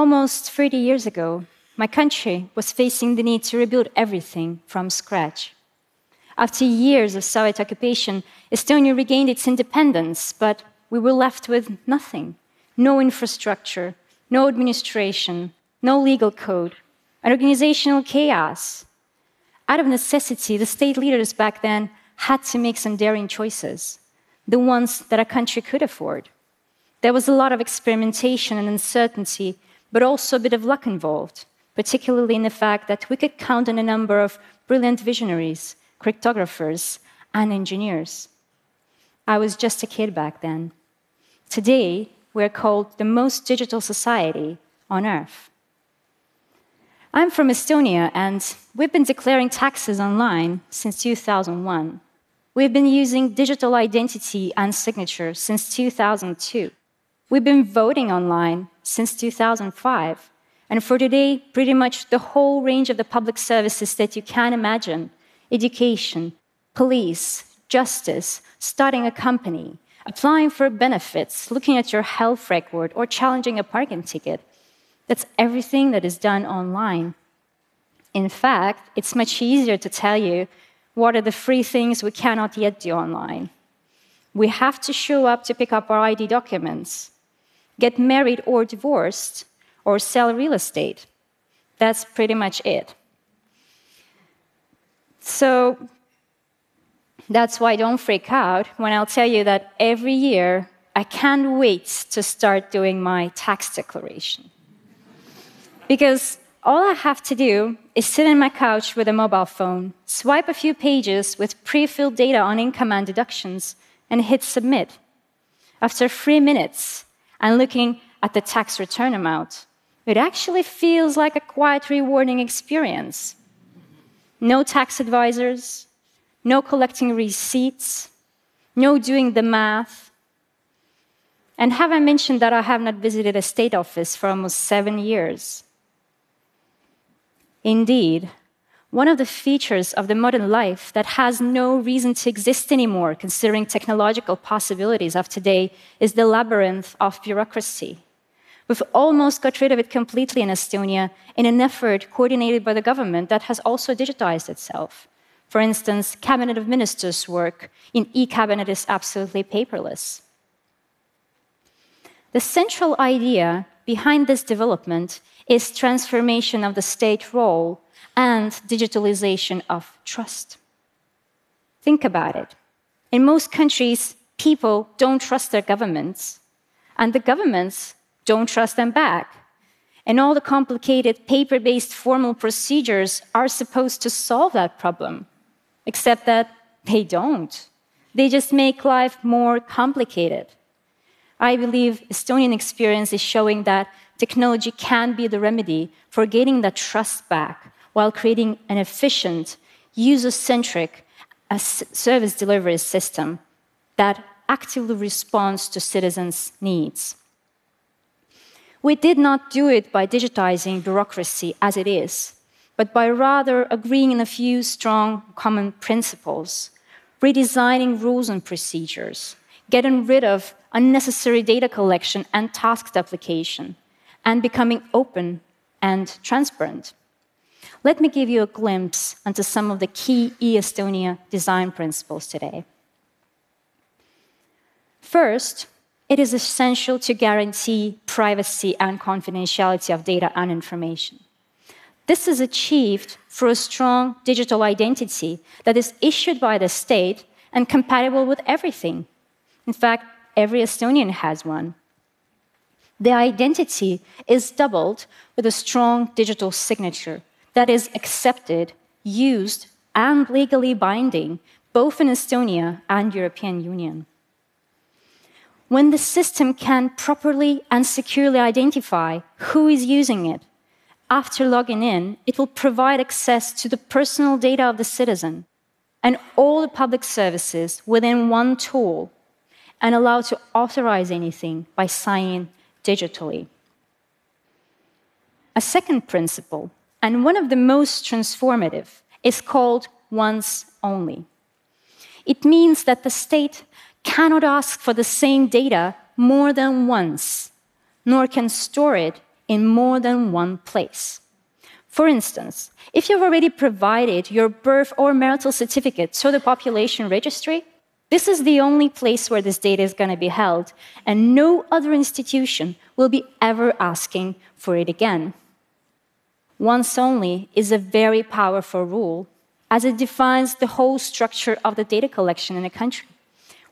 Almost 0.00 0.50
30 0.52 0.78
years 0.78 1.06
ago, 1.06 1.44
my 1.76 1.86
country 1.86 2.48
was 2.54 2.72
facing 2.72 3.16
the 3.16 3.22
need 3.22 3.42
to 3.42 3.58
rebuild 3.58 3.90
everything 3.94 4.60
from 4.64 4.88
scratch. 4.88 5.52
After 6.38 6.64
years 6.64 7.14
of 7.14 7.22
Soviet 7.22 7.60
occupation, 7.60 8.22
Estonia 8.50 8.96
regained 8.96 9.28
its 9.28 9.46
independence, 9.46 10.32
but 10.32 10.62
we 10.88 10.98
were 10.98 11.12
left 11.12 11.50
with 11.50 11.76
nothing 11.86 12.36
no 12.78 12.98
infrastructure, 12.98 13.94
no 14.30 14.48
administration, 14.48 15.52
no 15.82 16.00
legal 16.00 16.30
code, 16.30 16.76
an 17.22 17.32
organizational 17.32 18.02
chaos. 18.02 18.86
Out 19.68 19.80
of 19.80 19.86
necessity, 19.86 20.56
the 20.56 20.64
state 20.64 20.96
leaders 20.96 21.34
back 21.34 21.60
then 21.60 21.90
had 22.26 22.42
to 22.44 22.58
make 22.58 22.78
some 22.78 22.96
daring 22.96 23.28
choices, 23.28 23.98
the 24.48 24.58
ones 24.58 25.00
that 25.10 25.20
a 25.20 25.32
country 25.36 25.60
could 25.60 25.82
afford. 25.82 26.30
There 27.02 27.12
was 27.12 27.28
a 27.28 27.38
lot 27.42 27.52
of 27.52 27.60
experimentation 27.60 28.56
and 28.56 28.66
uncertainty, 28.66 29.58
but 29.92 30.02
also 30.02 30.36
a 30.36 30.40
bit 30.40 30.52
of 30.52 30.64
luck 30.64 30.86
involved, 30.86 31.44
particularly 31.74 32.34
in 32.34 32.42
the 32.42 32.50
fact 32.50 32.88
that 32.88 33.08
we 33.08 33.16
could 33.16 33.38
count 33.38 33.68
on 33.68 33.78
a 33.78 33.82
number 33.82 34.20
of 34.20 34.38
brilliant 34.66 35.00
visionaries 35.00 35.76
cryptographers, 36.00 36.98
and 37.34 37.52
engineers. 37.52 38.28
I 39.26 39.38
was 39.38 39.54
just 39.54 39.82
a 39.82 39.86
kid 39.86 40.14
back 40.14 40.40
then. 40.40 40.72
Today, 41.48 42.08
we're 42.32 42.48
called 42.48 42.96
the 42.98 43.04
most 43.04 43.44
digital 43.44 43.80
society 43.80 44.58
on 44.88 45.06
Earth. 45.06 45.50
I'm 47.12 47.30
from 47.30 47.48
Estonia, 47.48 48.10
and 48.14 48.40
we've 48.74 48.92
been 48.92 49.04
declaring 49.04 49.48
taxes 49.48 50.00
online 50.00 50.60
since 50.70 51.02
2001. 51.02 52.00
We've 52.54 52.72
been 52.72 52.86
using 52.86 53.34
digital 53.34 53.74
identity 53.74 54.52
and 54.56 54.74
signature 54.74 55.34
since 55.34 55.74
2002. 55.74 56.70
We've 57.28 57.44
been 57.44 57.64
voting 57.64 58.10
online 58.10 58.68
since 58.90 59.14
2005. 59.14 60.30
And 60.68 60.82
for 60.82 60.98
today, 60.98 61.38
pretty 61.52 61.74
much 61.74 62.10
the 62.10 62.18
whole 62.30 62.60
range 62.62 62.90
of 62.90 62.96
the 62.96 63.04
public 63.16 63.38
services 63.38 63.94
that 63.94 64.16
you 64.16 64.22
can 64.22 64.52
imagine 64.52 65.10
education, 65.52 66.32
police, 66.74 67.44
justice, 67.68 68.42
starting 68.58 69.06
a 69.06 69.12
company, 69.12 69.78
applying 70.06 70.50
for 70.50 70.68
benefits, 70.70 71.50
looking 71.52 71.76
at 71.76 71.92
your 71.92 72.02
health 72.02 72.50
record, 72.50 72.90
or 72.96 73.06
challenging 73.06 73.58
a 73.58 73.64
parking 73.64 74.02
ticket. 74.02 74.40
That's 75.06 75.26
everything 75.38 75.92
that 75.92 76.04
is 76.04 76.18
done 76.18 76.44
online. 76.44 77.14
In 78.12 78.28
fact, 78.28 78.90
it's 78.96 79.14
much 79.14 79.40
easier 79.40 79.76
to 79.78 79.88
tell 79.88 80.16
you 80.16 80.48
what 80.94 81.14
are 81.14 81.22
the 81.22 81.40
free 81.46 81.62
things 81.62 82.02
we 82.02 82.10
cannot 82.10 82.56
yet 82.56 82.80
do 82.80 82.90
online. 82.90 83.50
We 84.34 84.48
have 84.48 84.80
to 84.80 84.92
show 84.92 85.26
up 85.26 85.44
to 85.44 85.54
pick 85.54 85.72
up 85.72 85.90
our 85.90 86.00
ID 86.00 86.26
documents, 86.26 87.12
get 87.80 87.98
married 87.98 88.40
or 88.46 88.64
divorced, 88.64 89.44
or 89.84 89.98
sell 89.98 90.32
real 90.34 90.52
estate. 90.52 91.06
That's 91.78 92.04
pretty 92.04 92.34
much 92.34 92.60
it. 92.64 92.94
So 95.20 95.76
that's 97.28 97.60
why 97.60 97.76
don't 97.76 97.98
freak 97.98 98.30
out 98.30 98.66
when 98.76 98.92
I'll 98.92 99.06
tell 99.06 99.26
you 99.26 99.44
that 99.44 99.72
every 99.78 100.14
year 100.14 100.68
I 100.94 101.04
can't 101.04 101.58
wait 101.58 101.86
to 102.10 102.22
start 102.22 102.70
doing 102.70 103.02
my 103.02 103.28
tax 103.34 103.74
declaration. 103.74 104.50
because 105.88 106.38
all 106.62 106.82
I 106.90 106.92
have 106.92 107.20
to 107.24 107.34
do 107.34 107.76
is 107.94 108.06
sit 108.06 108.26
on 108.26 108.38
my 108.38 108.50
couch 108.50 108.94
with 108.94 109.08
a 109.08 109.12
mobile 109.12 109.46
phone, 109.46 109.92
swipe 110.06 110.48
a 110.48 110.54
few 110.54 110.72
pages 110.74 111.38
with 111.38 111.62
pre 111.64 111.86
filled 111.86 112.16
data 112.16 112.38
on 112.38 112.60
income 112.60 112.92
and 112.92 113.06
deductions, 113.06 113.76
and 114.10 114.22
hit 114.22 114.42
submit. 114.42 114.98
After 115.82 116.08
three 116.08 116.38
minutes 116.40 117.06
and 117.40 117.58
looking 117.58 118.00
at 118.22 118.34
the 118.34 118.40
tax 118.40 118.78
return 118.78 119.14
amount, 119.14 119.66
it 120.06 120.16
actually 120.16 120.62
feels 120.62 121.16
like 121.16 121.36
a 121.36 121.40
quite 121.40 121.90
rewarding 121.90 122.40
experience 122.40 123.36
no 124.42 124.62
tax 124.62 125.00
advisors, 125.00 125.86
no 126.42 126.62
collecting 126.62 127.14
receipts, 127.14 128.08
no 128.74 128.98
doing 128.98 129.34
the 129.34 129.42
math. 129.42 130.10
And 131.58 131.74
have 131.74 131.92
I 131.92 132.00
mentioned 132.00 132.40
that 132.40 132.54
I 132.54 132.62
have 132.62 132.80
not 132.80 132.94
visited 132.94 133.36
a 133.36 133.42
state 133.42 133.74
office 133.74 134.16
for 134.16 134.30
almost 134.30 134.56
seven 134.56 134.98
years? 134.98 135.64
Indeed, 137.62 138.30
one 138.90 139.06
of 139.06 139.18
the 139.18 139.26
features 139.26 139.92
of 139.92 140.08
the 140.08 140.14
modern 140.14 140.50
life 140.50 140.92
that 140.92 141.06
has 141.06 141.40
no 141.40 141.76
reason 141.76 142.12
to 142.14 142.28
exist 142.28 142.72
anymore, 142.72 143.14
considering 143.14 143.64
technological 143.64 144.36
possibilities 144.36 145.14
of 145.14 145.28
today, 145.28 145.72
is 146.00 146.14
the 146.14 146.26
labyrinth 146.26 146.96
of 147.00 147.22
bureaucracy. 147.22 147.98
We've 148.66 148.82
almost 148.92 149.42
got 149.42 149.60
rid 149.60 149.72
of 149.72 149.78
it 149.78 149.90
completely 149.90 150.42
in 150.42 150.48
Estonia 150.48 151.10
in 151.36 151.46
an 151.46 151.60
effort 151.60 152.10
coordinated 152.10 152.64
by 152.64 152.74
the 152.74 152.82
government 152.82 153.28
that 153.28 153.42
has 153.42 153.60
also 153.60 153.94
digitized 153.94 154.48
itself. 154.48 155.08
For 155.48 155.60
instance, 155.60 156.16
cabinet 156.20 156.58
of 156.58 156.68
ministers 156.68 157.28
work 157.28 157.70
in 157.92 158.08
e-cabinet 158.12 158.68
is 158.68 158.86
absolutely 158.88 159.42
paperless. 159.42 160.22
The 162.32 162.40
central 162.40 162.94
idea 163.00 163.66
behind 163.84 164.28
this 164.28 164.44
development 164.44 165.20
is 165.48 165.72
transformation 165.72 166.62
of 166.62 166.76
the 166.76 166.82
state 166.82 167.34
role 167.34 167.80
and 168.16 168.52
digitalization 168.66 169.62
of 169.68 169.98
trust. 170.04 170.58
Think 171.82 172.04
about 172.04 172.36
it. 172.36 172.54
In 173.10 173.24
most 173.24 173.50
countries, 173.50 174.16
people 174.36 174.88
don't 174.98 175.20
trust 175.20 175.50
their 175.50 175.62
governments, 175.62 176.40
and 176.96 177.12
the 177.12 177.18
governments 177.18 177.94
don't 178.24 178.48
trust 178.48 178.76
them 178.76 178.90
back. 178.90 179.34
And 180.06 180.18
all 180.18 180.34
the 180.34 180.40
complicated 180.40 181.26
paper 181.26 181.58
based 181.60 181.92
formal 181.92 182.34
procedures 182.34 183.22
are 183.34 183.48
supposed 183.48 184.02
to 184.02 184.10
solve 184.10 184.52
that 184.52 184.78
problem, 184.78 185.26
except 185.86 186.26
that 186.26 186.50
they 186.84 187.04
don't. 187.04 187.68
They 188.14 188.28
just 188.28 188.52
make 188.52 188.84
life 188.84 189.18
more 189.22 189.60
complicated. 189.60 190.46
I 191.38 191.56
believe 191.56 192.02
Estonian 192.10 192.52
experience 192.52 193.12
is 193.12 193.20
showing 193.20 193.62
that 193.64 193.88
technology 194.18 194.72
can 194.72 195.14
be 195.14 195.26
the 195.26 195.40
remedy 195.40 195.90
for 196.10 196.26
getting 196.26 196.60
that 196.60 196.76
trust 196.76 197.28
back 197.28 197.72
while 197.92 198.12
creating 198.12 198.58
an 198.68 198.78
efficient, 198.78 199.56
user 199.94 200.30
centric 200.30 201.06
uh, 201.50 201.58
service 201.58 202.34
delivery 202.34 202.78
system 202.78 203.38
that 203.96 204.24
actively 204.48 204.94
responds 204.94 205.68
to 205.68 205.80
citizens' 205.80 206.52
needs. 206.60 207.16
We 208.82 208.94
did 208.96 209.18
not 209.18 209.50
do 209.50 209.68
it 209.68 209.92
by 209.92 210.06
digitizing 210.06 210.82
bureaucracy 210.82 211.54
as 211.60 211.76
it 211.76 211.86
is, 211.86 212.34
but 212.76 212.94
by 212.94 213.10
rather 213.10 213.66
agreeing 213.70 214.12
on 214.12 214.20
a 214.20 214.26
few 214.26 214.62
strong 214.62 215.22
common 215.34 215.72
principles, 215.72 216.70
redesigning 217.20 218.00
rules 218.00 218.30
and 218.30 218.42
procedures, 218.42 219.36
getting 219.68 220.06
rid 220.06 220.24
of 220.24 220.54
unnecessary 220.72 221.42
data 221.42 221.68
collection 221.68 222.24
and 222.32 222.54
task 222.54 222.92
duplication, 222.92 223.76
and 224.24 224.40
becoming 224.40 224.82
open 224.94 225.40
and 225.82 226.18
transparent. 226.22 226.94
Let 227.82 228.00
me 228.00 228.08
give 228.08 228.28
you 228.28 228.42
a 228.42 228.46
glimpse 228.46 229.16
into 229.24 229.42
some 229.42 229.70
of 229.70 229.78
the 229.78 229.86
key 229.86 230.34
e-Estonia 230.38 231.18
design 231.30 231.72
principles 231.72 232.26
today. 232.26 232.64
First, 235.00 235.66
it 236.08 236.18
is 236.18 236.34
essential 236.34 236.98
to 236.98 237.14
guarantee 237.14 237.98
privacy 238.04 238.76
and 238.78 239.00
confidentiality 239.00 239.94
of 239.94 240.04
data 240.04 240.30
and 240.34 240.50
information. 240.50 241.20
This 242.06 242.28
is 242.28 242.40
achieved 242.40 243.16
through 243.28 243.50
a 243.50 243.54
strong 243.54 244.16
digital 244.24 244.62
identity 244.62 245.38
that 245.64 245.76
is 245.76 245.94
issued 246.02 246.38
by 246.40 246.58
the 246.58 246.68
state 246.68 247.24
and 247.52 247.68
compatible 247.68 248.26
with 248.26 248.40
everything. 248.46 249.06
In 249.66 249.72
fact, 249.72 250.04
every 250.36 250.60
Estonian 250.60 251.10
has 251.10 251.44
one. 251.44 251.74
The 252.98 253.12
identity 253.12 254.02
is 254.26 254.50
doubled 254.50 255.06
with 255.36 255.46
a 255.46 255.50
strong 255.50 256.10
digital 256.14 256.50
signature 256.50 257.22
that 257.54 257.70
is 257.70 257.90
accepted, 257.94 258.72
used, 259.02 259.66
and 259.94 260.28
legally 260.30 260.74
binding 260.74 261.40
both 261.72 262.00
in 262.00 262.08
Estonia 262.08 262.82
and 262.88 263.14
European 263.14 263.62
Union. 263.62 264.06
When 265.68 265.90
the 265.90 265.98
system 265.98 266.52
can 266.52 266.90
properly 266.90 267.62
and 267.70 267.86
securely 267.86 268.40
identify 268.40 269.20
who 269.36 269.68
is 269.68 269.84
using 269.84 270.26
it, 270.26 270.42
after 271.08 271.48
logging 271.48 271.82
in, 271.82 272.16
it 272.26 272.38
will 272.38 272.46
provide 272.46 273.00
access 273.00 273.52
to 273.62 273.68
the 273.68 273.76
personal 273.76 274.36
data 274.36 274.64
of 274.64 274.78
the 274.78 274.84
citizen 274.84 275.44
and 276.02 276.18
all 276.36 276.60
the 276.60 276.68
public 276.68 277.04
services 277.04 277.82
within 277.86 278.28
one 278.28 278.56
tool 278.56 279.12
and 279.80 279.94
allow 279.94 280.20
to 280.20 280.38
authorize 280.54 281.10
anything 281.10 281.66
by 281.74 281.86
signing 281.86 282.48
digitally. 282.84 283.46
A 285.56 285.60
second 285.60 286.08
principle, 286.08 286.70
and 287.02 287.24
one 287.24 287.36
of 287.36 287.48
the 287.48 287.56
most 287.56 288.04
transformative, 288.04 289.02
is 289.22 289.40
called 289.40 289.88
once 290.10 290.66
only. 290.82 291.24
It 292.26 292.44
means 292.44 292.84
that 292.84 293.02
the 293.02 293.10
state 293.10 293.64
cannot 294.02 294.44
ask 294.44 294.80
for 294.80 294.94
the 294.94 295.04
same 295.04 295.46
data 295.46 295.94
more 296.16 296.52
than 296.52 296.86
once, 296.86 297.52
nor 298.04 298.26
can 298.26 298.48
store 298.48 298.96
it 298.96 299.20
in 299.48 299.66
more 299.66 300.00
than 300.00 300.32
one 300.32 300.58
place. 300.58 301.20
For 301.88 302.06
instance, 302.06 302.70
if 302.92 303.08
you've 303.08 303.22
already 303.22 303.50
provided 303.50 304.30
your 304.30 304.48
birth 304.48 304.92
or 304.96 305.12
marital 305.12 305.52
certificate 305.52 306.12
to 306.14 306.30
the 306.30 306.40
population 306.40 307.08
registry, 307.08 307.64
this 308.10 308.26
is 308.26 308.44
the 308.44 308.60
only 308.60 308.88
place 308.88 309.30
where 309.30 309.42
this 309.42 309.58
data 309.58 309.82
is 309.82 309.94
going 309.94 310.10
to 310.10 310.16
be 310.16 310.28
held, 310.28 310.72
and 311.06 311.34
no 311.34 311.64
other 311.70 311.92
institution 311.92 312.76
will 312.96 313.08
be 313.08 313.24
ever 313.40 313.74
asking 313.80 314.34
for 314.56 314.76
it 314.76 314.88
again. 314.88 315.32
Once 316.60 316.98
only 316.98 317.48
is 317.54 317.72
a 317.72 317.78
very 317.78 318.22
powerful 318.22 318.84
rule, 318.84 319.26
as 319.70 319.84
it 319.84 319.96
defines 319.96 320.56
the 320.56 320.66
whole 320.76 320.98
structure 320.98 321.56
of 321.64 321.74
the 321.74 321.84
data 321.84 322.06
collection 322.06 322.54
in 322.54 322.64
a 322.66 322.70
country. 322.70 323.08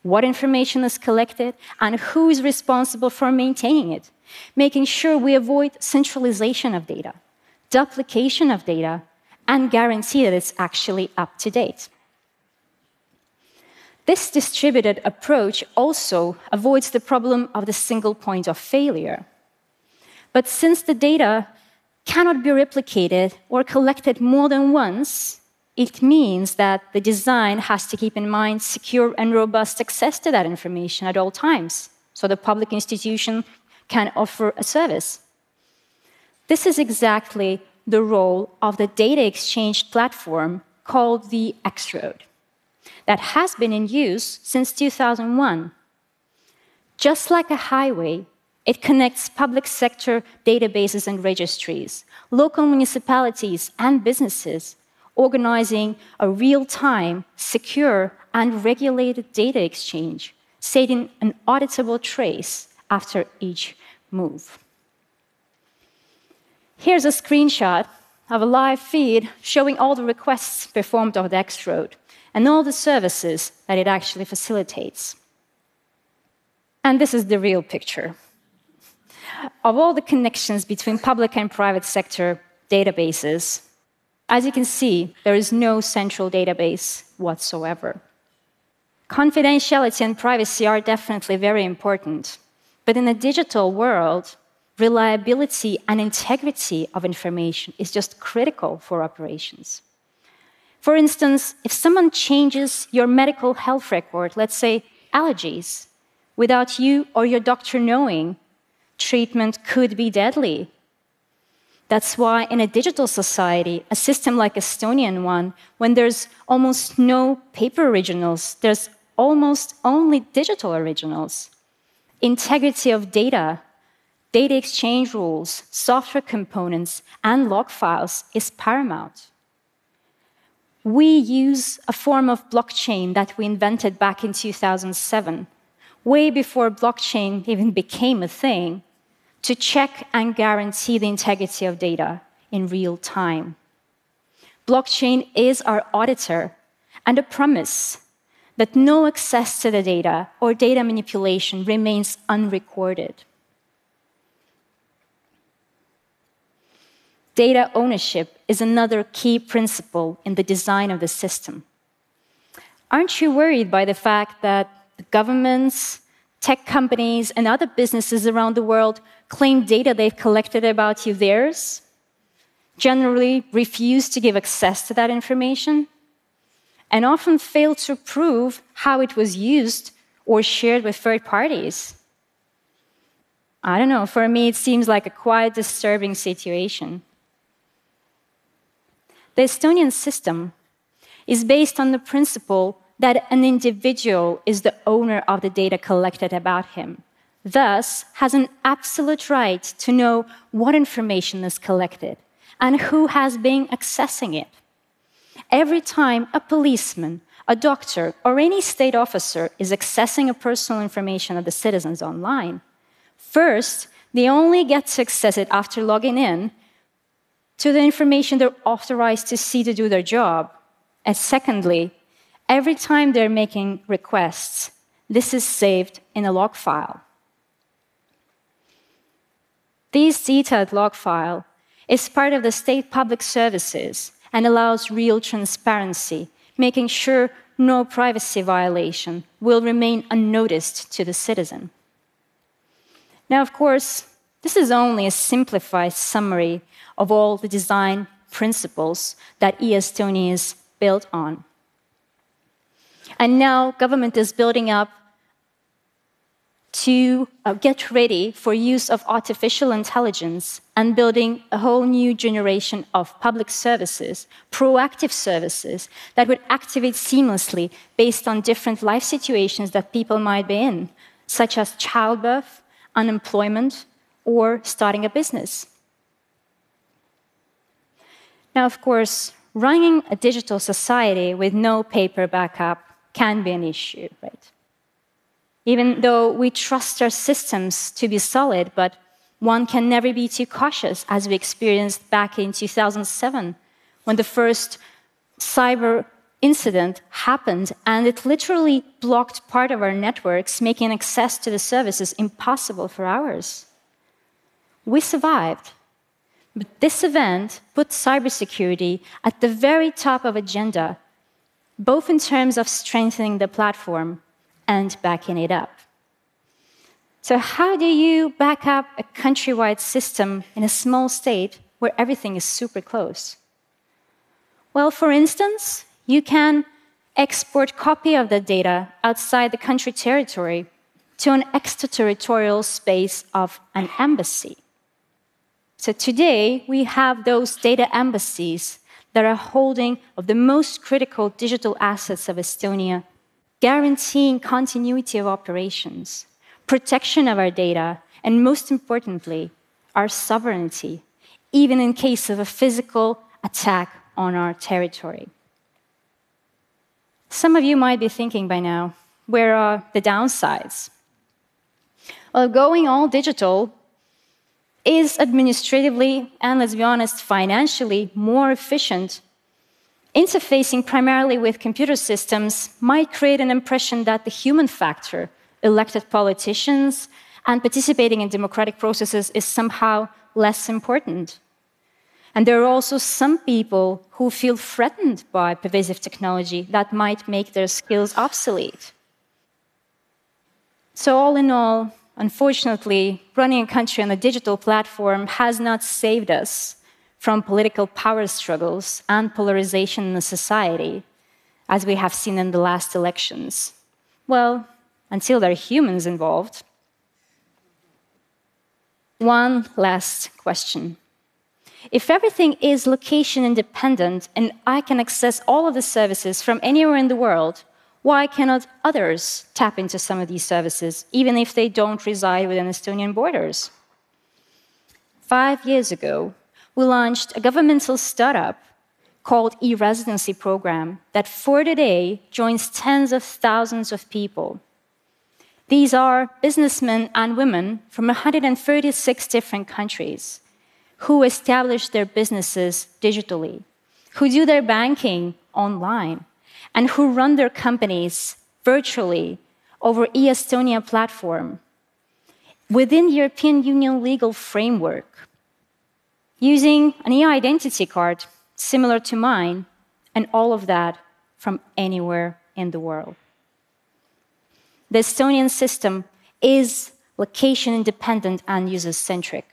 What 0.01 0.23
information 0.23 0.83
is 0.83 0.97
collected, 0.97 1.53
and 1.79 1.99
who 1.99 2.29
is 2.29 2.41
responsible 2.41 3.11
for 3.11 3.31
maintaining 3.31 3.91
it, 3.91 4.09
making 4.55 4.85
sure 4.85 5.17
we 5.17 5.35
avoid 5.35 5.71
centralization 5.79 6.73
of 6.73 6.87
data 6.87 7.13
duplication 7.69 8.49
of 8.51 8.65
data, 8.65 9.03
and 9.47 9.71
guarantee 9.71 10.23
that 10.23 10.33
it's 10.33 10.53
actually 10.57 11.09
up 11.17 11.37
to 11.39 11.49
date. 11.49 11.89
This 14.05 14.31
distributed 14.31 15.01
approach 15.05 15.63
also 15.75 16.35
avoids 16.51 16.89
the 16.89 16.99
problem 16.99 17.49
of 17.53 17.65
the 17.65 17.73
single 17.73 18.15
point 18.15 18.47
of 18.47 18.57
failure. 18.57 19.25
But 20.33 20.47
since 20.47 20.81
the 20.81 20.93
data 20.93 21.47
cannot 22.13 22.41
be 22.43 22.49
replicated 22.49 23.29
or 23.49 23.63
collected 23.63 24.19
more 24.19 24.49
than 24.49 24.73
once, 24.73 25.41
it 25.77 26.01
means 26.01 26.55
that 26.55 26.81
the 26.93 26.99
design 27.11 27.59
has 27.69 27.85
to 27.87 27.95
keep 28.01 28.17
in 28.17 28.27
mind 28.27 28.63
secure 28.63 29.13
and 29.19 29.31
robust 29.31 29.79
access 29.79 30.17
to 30.19 30.31
that 30.31 30.47
information 30.53 31.07
at 31.07 31.17
all 31.17 31.31
times, 31.31 31.91
so 32.13 32.27
the 32.27 32.43
public 32.49 32.73
institution 32.73 33.45
can 33.87 34.11
offer 34.15 34.53
a 34.57 34.63
service. 34.63 35.19
This 36.47 36.65
is 36.65 36.79
exactly 36.79 37.61
the 37.85 38.01
role 38.01 38.41
of 38.59 38.77
the 38.77 38.87
data 38.87 39.23
exchange 39.23 39.91
platform 39.91 40.63
called 40.83 41.29
the 41.29 41.55
X-Road 41.63 42.23
that 43.05 43.19
has 43.35 43.53
been 43.53 43.73
in 43.79 43.87
use 43.87 44.39
since 44.41 44.71
2001. 44.71 45.71
Just 46.97 47.29
like 47.29 47.51
a 47.51 47.65
highway, 47.73 48.25
it 48.69 48.83
connects 48.83 49.29
public 49.29 49.65
sector 49.65 50.21
databases 50.45 51.07
and 51.07 51.23
registries, 51.23 52.05
local 52.29 52.67
municipalities 52.67 53.71
and 53.79 54.03
businesses, 54.03 54.75
organizing 55.15 55.95
a 56.19 56.29
real 56.29 56.63
time, 56.65 57.25
secure, 57.35 58.13
and 58.31 58.63
regulated 58.63 59.33
data 59.33 59.59
exchange, 59.63 60.35
setting 60.59 61.09
an 61.19 61.33
auditable 61.47 61.99
trace 61.99 62.67
after 62.91 63.25
each 63.39 63.75
move. 64.11 64.59
Here's 66.77 67.05
a 67.05 67.19
screenshot 67.21 67.87
of 68.29 68.43
a 68.43 68.45
live 68.45 68.79
feed 68.79 69.31
showing 69.41 69.79
all 69.79 69.95
the 69.95 70.03
requests 70.03 70.67
performed 70.67 71.17
on 71.17 71.27
the 71.27 71.37
X-Road 71.37 71.95
and 72.35 72.47
all 72.47 72.61
the 72.61 72.79
services 72.89 73.51
that 73.65 73.79
it 73.79 73.87
actually 73.87 74.25
facilitates. 74.25 75.15
And 76.83 77.01
this 77.01 77.15
is 77.15 77.25
the 77.25 77.39
real 77.39 77.63
picture. 77.63 78.15
Of 79.63 79.77
all 79.77 79.93
the 79.93 80.01
connections 80.01 80.65
between 80.65 80.99
public 80.99 81.35
and 81.37 81.51
private 81.51 81.85
sector 81.85 82.41
databases, 82.69 83.61
as 84.27 84.45
you 84.45 84.51
can 84.51 84.65
see, 84.65 85.15
there 85.23 85.35
is 85.35 85.51
no 85.51 85.81
central 85.81 86.29
database 86.29 87.03
whatsoever. 87.17 88.01
Confidentiality 89.09 90.01
and 90.01 90.17
privacy 90.17 90.67
are 90.67 90.79
definitely 90.79 91.35
very 91.35 91.65
important, 91.65 92.37
but 92.85 92.95
in 92.95 93.07
a 93.07 93.13
digital 93.13 93.71
world, 93.73 94.35
reliability 94.77 95.77
and 95.87 95.99
integrity 95.99 96.87
of 96.93 97.03
information 97.03 97.73
is 97.77 97.91
just 97.91 98.19
critical 98.19 98.77
for 98.77 99.03
operations. 99.03 99.81
For 100.79 100.95
instance, 100.95 101.55
if 101.65 101.71
someone 101.71 102.11
changes 102.11 102.87
your 102.91 103.07
medical 103.07 103.55
health 103.55 103.91
record, 103.91 104.37
let's 104.37 104.55
say 104.55 104.83
allergies, 105.13 105.87
without 106.37 106.79
you 106.79 107.07
or 107.13 107.25
your 107.25 107.41
doctor 107.41 107.79
knowing, 107.79 108.37
treatment 108.99 109.63
could 109.65 109.97
be 109.97 110.09
deadly. 110.09 110.69
That's 111.87 112.17
why, 112.17 112.43
in 112.51 112.61
a 112.61 112.67
digital 112.67 113.07
society, 113.07 113.83
a 113.89 113.95
system 113.95 114.37
like 114.37 114.53
Estonian 114.53 115.23
one, 115.23 115.53
when 115.79 115.95
there's 115.95 116.27
almost 116.47 116.99
no 116.99 117.41
paper 117.53 117.87
originals, 117.87 118.55
there's 118.61 118.89
almost 119.17 119.73
only 119.83 120.19
digital 120.19 120.75
originals. 120.75 121.49
Integrity 122.21 122.91
of 122.91 123.11
data 123.11 123.61
data 124.31 124.55
exchange 124.55 125.13
rules, 125.13 125.63
software 125.71 126.21
components, 126.21 127.01
and 127.23 127.49
log 127.49 127.69
files 127.69 128.25
is 128.33 128.51
paramount. 128.51 129.27
We 130.83 131.17
use 131.17 131.79
a 131.87 131.93
form 131.93 132.29
of 132.29 132.49
blockchain 132.49 133.13
that 133.15 133.37
we 133.37 133.45
invented 133.45 133.99
back 133.99 134.23
in 134.23 134.33
2007, 134.33 135.47
way 136.03 136.29
before 136.29 136.69
blockchain 136.71 137.47
even 137.47 137.71
became 137.71 138.23
a 138.23 138.27
thing, 138.27 138.83
to 139.41 139.55
check 139.55 140.07
and 140.13 140.35
guarantee 140.35 140.97
the 140.97 141.07
integrity 141.07 141.65
of 141.65 141.79
data 141.79 142.21
in 142.51 142.67
real 142.67 142.97
time. 142.97 143.55
Blockchain 144.67 145.27
is 145.35 145.61
our 145.61 145.85
auditor 145.93 146.55
and 147.05 147.17
a 147.17 147.23
promise 147.23 147.99
that 148.57 148.75
no 148.75 149.07
access 149.07 149.61
to 149.61 149.71
the 149.71 149.81
data 149.81 150.27
or 150.41 150.53
data 150.53 150.83
manipulation 150.83 151.63
remains 151.63 152.17
unrecorded. 152.27 153.23
Data 157.35 157.71
ownership 157.73 158.37
is 158.49 158.59
another 158.59 159.05
key 159.13 159.39
principle 159.39 160.19
in 160.25 160.35
the 160.35 160.43
design 160.43 160.91
of 160.91 160.99
the 160.99 161.07
system. 161.07 161.63
Aren't 162.91 163.21
you 163.21 163.31
worried 163.31 163.71
by 163.71 163.85
the 163.85 163.93
fact 163.93 164.41
that 164.41 164.69
the 164.97 165.03
governments, 165.03 166.01
tech 166.41 166.65
companies, 166.65 167.31
and 167.31 167.47
other 167.47 167.67
businesses 167.67 168.27
around 168.27 168.55
the 168.55 168.69
world 168.73 168.99
claim 169.29 169.63
data 169.63 169.93
they've 169.93 170.15
collected 170.15 170.65
about 170.65 171.05
you 171.05 171.13
theirs, 171.13 171.81
generally 172.77 173.43
refuse 173.51 174.09
to 174.09 174.19
give 174.19 174.35
access 174.35 174.87
to 174.87 174.93
that 174.95 175.09
information, 175.09 175.87
and 176.91 177.05
often 177.05 177.37
fail 177.37 177.75
to 177.75 177.95
prove 177.95 178.61
how 178.73 178.99
it 178.99 179.15
was 179.15 179.37
used 179.37 179.91
or 180.25 180.41
shared 180.41 180.83
with 180.83 180.95
third 180.95 181.23
parties? 181.23 181.95
I 183.63 183.77
don't 183.77 183.89
know, 183.89 184.05
for 184.05 184.27
me, 184.27 184.47
it 184.47 184.55
seems 184.55 184.87
like 184.87 185.05
a 185.05 185.09
quite 185.09 185.53
disturbing 185.53 186.15
situation. 186.15 187.01
The 189.35 189.43
Estonian 189.43 189.91
system 189.91 190.53
is 191.27 191.43
based 191.43 191.79
on 191.79 191.91
the 191.91 191.99
principle 191.99 192.79
that 192.97 193.25
an 193.29 193.45
individual 193.45 194.41
is 194.45 194.61
the 194.61 194.75
owner 194.87 195.23
of 195.27 195.41
the 195.41 195.49
data 195.49 195.77
collected 195.77 196.33
about 196.33 196.65
him, 196.67 197.03
thus, 197.43 198.05
has 198.13 198.33
an 198.33 198.49
absolute 198.63 199.29
right 199.29 199.63
to 199.79 199.91
know 199.91 200.25
what 200.51 200.75
information 200.75 201.43
is 201.43 201.57
collected 201.57 202.17
and 202.59 202.81
who 202.81 203.07
has 203.07 203.37
been 203.37 203.67
accessing 203.67 204.39
it. 204.39 204.47
Every 205.51 205.81
time 205.81 206.27
a 206.33 206.39
policeman, 206.39 207.21
a 207.47 207.55
doctor, 207.55 208.13
or 208.23 208.39
any 208.39 208.61
state 208.61 208.93
officer 208.93 209.49
is 209.57 209.71
accessing 209.71 210.29
a 210.29 210.33
personal 210.33 210.81
information 210.81 211.37
of 211.37 211.45
the 211.45 211.51
citizens 211.51 212.01
online, 212.01 212.61
first, 213.17 213.87
they 214.13 214.29
only 214.29 214.63
get 214.63 214.87
to 214.87 215.01
access 215.01 215.37
it 215.37 215.47
after 215.49 215.81
logging 215.81 216.17
in 216.17 216.51
to 217.57 217.71
the 217.71 217.79
information 217.79 218.37
they're 218.37 218.55
authorized 218.65 219.27
to 219.27 219.37
see 219.37 219.63
to 219.63 219.73
do 219.73 219.89
their 219.89 220.01
job. 220.01 220.51
And 221.05 221.15
secondly, 221.15 221.91
every 222.47 222.75
time 222.75 223.13
they're 223.13 223.29
making 223.29 223.81
requests, 223.87 224.71
this 225.09 225.33
is 225.33 225.43
saved 225.43 225.99
in 226.13 226.25
a 226.25 226.31
log 226.31 226.55
file. 226.55 227.01
This 229.91 230.23
detailed 230.23 230.71
log 230.71 230.93
file 230.93 231.45
is 231.87 232.09
part 232.09 232.33
of 232.33 232.43
the 232.43 232.51
state 232.51 232.91
public 232.91 233.23
services 233.23 234.11
and 234.31 234.45
allows 234.45 234.91
real 234.91 235.19
transparency, 235.19 236.29
making 236.57 236.87
sure 236.87 237.31
no 237.57 237.83
privacy 237.83 238.41
violation 238.41 239.23
will 239.41 239.61
remain 239.61 240.05
unnoticed 240.11 240.91
to 240.93 241.03
the 241.03 241.13
citizen. 241.13 241.71
Now, 243.29 243.41
of 243.41 243.53
course, 243.53 244.05
this 244.41 244.55
is 244.55 244.71
only 244.71 245.05
a 245.05 245.11
simplified 245.11 245.93
summary 245.93 246.61
of 246.97 247.11
all 247.11 247.37
the 247.37 247.47
design 247.47 248.07
principles 248.31 249.15
that 249.39 249.61
e-Estonia 249.61 250.33
is 250.33 250.55
built 250.79 251.07
on. 251.11 251.43
And 253.17 253.39
now 253.39 253.71
government 253.71 254.15
is 254.15 254.31
building 254.31 254.69
up 254.69 254.89
to 256.71 257.27
uh, 257.45 257.53
get 257.53 257.89
ready 257.89 258.31
for 258.31 258.53
use 258.53 258.89
of 258.89 259.03
artificial 259.07 259.71
intelligence 259.71 260.61
and 260.75 260.95
building 260.95 261.43
a 261.51 261.57
whole 261.57 261.83
new 261.83 262.13
generation 262.13 262.85
of 262.93 263.19
public 263.21 263.49
services, 263.49 264.27
proactive 264.51 265.11
services 265.11 265.89
that 266.15 266.27
would 266.27 266.39
activate 266.49 266.93
seamlessly 266.93 267.71
based 267.97 268.27
on 268.27 268.41
different 268.41 268.83
life 268.83 269.03
situations 269.03 269.71
that 269.71 269.91
people 269.91 270.19
might 270.19 270.47
be 270.47 270.57
in, 270.57 270.89
such 271.27 271.57
as 271.57 271.75
childbirth, 271.75 272.61
unemployment, 272.95 273.85
or 274.25 274.61
starting 274.63 275.05
a 275.05 275.09
business. 275.09 275.65
Now, 278.55 278.65
of 278.65 278.81
course, 278.81 279.33
running 279.53 280.03
a 280.11 280.15
digital 280.15 280.59
society 280.59 281.33
with 281.33 281.53
no 281.53 281.83
paper 281.83 282.27
backup 282.27 282.83
can 283.13 283.43
be 283.43 283.51
an 283.51 283.63
issue, 283.63 284.07
right? 284.21 284.51
Even 285.71 286.01
though 286.01 286.31
we 286.31 286.49
trust 286.49 286.99
our 286.99 287.11
systems 287.11 287.91
to 287.91 288.07
be 288.07 288.17
solid, 288.17 288.71
but 288.73 288.95
one 289.37 289.67
can 289.67 289.87
never 289.87 290.11
be 290.11 290.27
too 290.27 290.47
cautious, 290.47 291.05
as 291.07 291.27
we 291.27 291.35
experienced 291.35 292.09
back 292.09 292.39
in 292.39 292.51
2007 292.51 293.55
when 294.03 294.15
the 294.15 294.23
first 294.23 294.79
cyber 295.39 296.05
incident 296.41 297.01
happened 297.27 297.71
and 297.85 298.07
it 298.07 298.25
literally 298.25 298.83
blocked 298.99 299.47
part 299.47 299.69
of 299.69 299.83
our 299.83 299.93
networks, 299.93 300.59
making 300.59 300.91
access 300.91 301.37
to 301.37 301.51
the 301.51 301.59
services 301.59 302.13
impossible 302.13 302.87
for 302.87 303.05
hours. 303.05 303.67
We 304.85 304.99
survived. 304.99 305.73
But 306.55 306.79
this 306.79 307.03
event 307.03 307.61
put 307.75 307.89
cybersecurity 307.89 309.01
at 309.23 309.39
the 309.39 309.49
very 309.67 309.91
top 309.91 310.25
of 310.25 310.35
agenda, 310.35 310.97
both 311.77 312.09
in 312.09 312.17
terms 312.17 312.57
of 312.57 312.67
strengthening 312.67 313.37
the 313.37 313.47
platform 313.47 314.23
and 314.69 314.95
backing 315.01 315.37
it 315.37 315.51
up. 315.51 315.71
So, 317.21 317.37
how 317.37 317.75
do 317.75 317.85
you 317.85 318.29
back 318.37 318.65
up 318.65 318.85
a 318.97 319.03
countrywide 319.03 319.79
system 319.79 320.43
in 320.55 320.63
a 320.63 320.69
small 320.69 321.09
state 321.09 321.59
where 321.79 321.93
everything 321.97 322.35
is 322.37 322.45
super 322.45 322.79
close? 322.79 323.37
Well, 324.73 324.91
for 324.91 325.11
instance, 325.11 325.85
you 326.05 326.21
can 326.21 326.65
export 327.17 327.75
copy 327.75 328.13
of 328.15 328.29
the 328.29 328.39
data 328.39 328.93
outside 329.03 329.51
the 329.51 329.65
country 329.69 329.91
territory 329.91 330.67
to 331.17 331.33
an 331.33 331.43
extraterritorial 331.53 332.63
space 332.63 333.25
of 333.33 333.59
an 333.75 333.89
embassy. 333.97 334.57
So 335.77 335.91
today 335.91 336.63
we 336.67 336.85
have 336.85 337.25
those 337.25 337.55
data 337.55 337.87
embassies 337.95 338.79
that 339.13 339.25
are 339.25 339.35
holding 339.35 339.97
of 340.15 340.27
the 340.27 340.35
most 340.35 340.81
critical 340.81 341.29
digital 341.29 341.75
assets 341.79 342.29
of 342.29 342.37
Estonia, 342.37 343.03
guaranteeing 343.59 344.39
continuity 344.39 345.17
of 345.17 345.27
operations 345.27 346.25
protection 346.69 347.27
of 347.27 347.39
our 347.39 347.49
data, 347.49 347.97
and 348.23 348.43
most 348.43 348.69
importantly, 348.69 349.49
our 349.95 350.07
sovereignty, 350.07 351.01
even 351.51 351.79
in 351.81 351.93
case 351.93 352.29
of 352.29 352.37
a 352.37 352.45
physical 352.45 353.19
attack 353.43 353.89
on 354.15 354.35
our 354.35 354.53
territory. 354.53 355.27
Some 357.29 357.55
of 357.55 357.63
you 357.63 357.75
might 357.75 357.99
be 357.99 358.07
thinking 358.07 358.47
by 358.47 358.59
now, 358.59 358.93
where 359.25 359.55
are 359.55 359.83
the 359.93 360.01
downsides? 360.01 360.91
Well, 362.35 362.47
going 362.47 362.87
all 362.87 363.07
digital 363.07 363.73
is 364.85 365.17
administratively 365.17 366.31
and, 366.39 366.59
let's 366.59 366.75
be 366.75 366.83
honest, 366.83 367.21
financially 367.21 368.11
more 368.13 368.51
efficient. 368.51 369.21
Interfacing 370.15 370.85
primarily 370.85 371.37
with 371.37 371.59
computer 371.59 371.95
systems 371.95 372.69
might 372.79 373.13
create 373.13 373.39
an 373.39 373.51
impression 373.51 374.05
that 374.05 374.25
the 374.25 374.31
human 374.31 374.67
factor 374.67 375.29
elected 375.61 376.09
politicians 376.09 377.09
and 377.45 377.61
participating 377.61 378.21
in 378.21 378.29
democratic 378.29 378.79
processes 378.79 379.29
is 379.31 379.45
somehow 379.45 380.07
less 380.35 380.69
important. 380.69 381.39
And 382.33 382.45
there 382.45 382.61
are 382.61 382.65
also 382.65 382.97
some 382.97 383.37
people 383.39 384.05
who 384.11 384.29
feel 384.29 384.57
threatened 384.57 385.23
by 385.31 385.55
pervasive 385.55 385.99
technology 385.99 386.67
that 386.69 386.93
might 386.93 387.27
make 387.27 387.53
their 387.53 387.67
skills 387.67 388.17
obsolete. 388.17 388.93
So, 390.93 391.17
all 391.17 391.35
in 391.35 391.49
all, 391.49 391.93
unfortunately, 392.17 393.23
running 393.35 393.63
a 393.63 393.67
country 393.67 394.03
on 394.03 394.11
a 394.11 394.15
digital 394.15 394.57
platform 394.57 395.27
has 395.27 395.59
not 395.59 395.83
saved 395.83 396.29
us 396.29 396.75
from 397.19 397.43
political 397.43 397.85
power 397.85 398.25
struggles 398.25 399.03
and 399.09 399.35
polarization 399.35 400.05
in 400.05 400.13
the 400.13 400.21
society, 400.21 401.03
as 401.67 401.85
we 401.85 401.95
have 401.95 402.13
seen 402.13 402.39
in 402.39 402.51
the 402.51 402.59
last 402.59 402.95
elections. 402.95 403.73
Well, 404.25 404.65
until 405.11 405.39
there 405.39 405.51
are 405.51 405.67
humans 405.69 406.07
involved. 406.07 406.63
One 409.17 409.67
last 409.75 410.35
question. 410.37 410.95
If 411.91 412.09
everything 412.09 412.53
is 412.61 412.87
location 412.87 413.43
independent 413.43 414.29
and 414.35 414.53
I 414.65 414.79
can 414.81 414.99
access 414.99 415.41
all 415.45 415.67
of 415.67 415.73
the 415.73 415.81
services 415.81 416.41
from 416.41 416.59
anywhere 416.63 416.95
in 416.95 417.09
the 417.09 417.15
world, 417.15 417.63
why 418.01 418.27
cannot 418.27 418.67
others 418.83 419.45
tap 419.53 419.77
into 419.77 419.99
some 419.99 420.19
of 420.19 420.29
these 420.29 420.45
services, 420.45 421.05
even 421.11 421.37
if 421.37 421.53
they 421.53 421.67
don't 421.67 422.05
reside 422.05 422.47
within 422.47 422.67
Estonian 422.67 423.13
borders? 423.13 423.71
Five 425.21 425.65
years 425.65 425.91
ago, 425.91 426.33
we 426.75 426.83
launched 426.83 427.35
a 427.35 427.39
governmental 427.39 427.97
startup 427.97 428.57
called 429.23 429.55
e-residency 429.61 430.33
program 430.33 430.99
that 431.13 431.27
for 431.27 431.63
today 431.63 432.21
joins 432.31 432.69
tens 432.69 433.11
of 433.11 433.23
thousands 433.23 433.91
of 433.91 434.09
people. 434.09 434.59
These 435.67 435.93
are 435.93 436.31
businessmen 436.41 437.09
and 437.13 437.37
women 437.37 437.81
from 437.89 438.07
136 438.07 439.27
different 439.27 439.67
countries 439.67 440.41
who 441.03 441.23
establish 441.23 441.89
their 441.89 442.05
businesses 442.05 442.87
digitally, 443.01 443.63
who 444.15 444.29
do 444.29 444.45
their 444.45 444.61
banking 444.61 445.35
online, 445.53 446.25
and 446.73 446.89
who 446.89 447.13
run 447.13 447.35
their 447.35 447.49
companies 447.49 448.35
virtually 448.65 449.37
over 449.81 450.07
e-Estonia 450.13 450.85
platform. 450.85 451.59
Within 452.69 453.09
European 453.09 453.63
Union 453.63 454.03
legal 454.03 454.33
framework 454.33 455.28
using 456.39 456.93
an 457.05 457.11
e-identity 457.11 457.85
card 457.85 458.25
similar 458.55 458.99
to 458.99 459.15
mine 459.15 459.65
and 460.15 460.27
all 460.33 460.53
of 460.53 460.67
that 460.67 460.97
from 461.37 461.59
anywhere 461.77 462.39
in 462.55 462.71
the 462.71 462.79
world. 462.79 463.15
The 464.91 464.99
Estonian 464.99 465.49
system 465.49 466.05
is 466.41 466.91
location 467.17 467.73
independent 467.73 468.41
and 468.47 468.69
user 468.69 468.93
centric. 468.93 469.45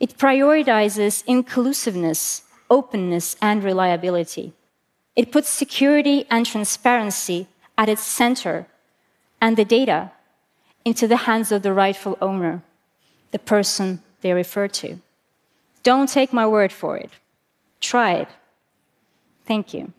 It 0.00 0.18
prioritizes 0.18 1.22
inclusiveness, 1.26 2.42
openness, 2.68 3.36
and 3.40 3.62
reliability. 3.62 4.52
It 5.14 5.30
puts 5.30 5.48
security 5.48 6.26
and 6.30 6.44
transparency 6.44 7.46
at 7.78 7.88
its 7.88 8.02
center 8.02 8.66
and 9.40 9.56
the 9.56 9.64
data 9.64 10.10
into 10.84 11.06
the 11.06 11.24
hands 11.28 11.52
of 11.52 11.62
the 11.62 11.72
rightful 11.72 12.18
owner, 12.20 12.62
the 13.30 13.38
person 13.38 14.02
they 14.22 14.32
refer 14.32 14.66
to. 14.68 14.98
Don't 15.84 16.08
take 16.08 16.32
my 16.32 16.46
word 16.46 16.72
for 16.72 16.96
it. 16.96 17.10
Try 17.80 18.14
it. 18.14 18.28
Thank 19.46 19.72
you. 19.72 19.92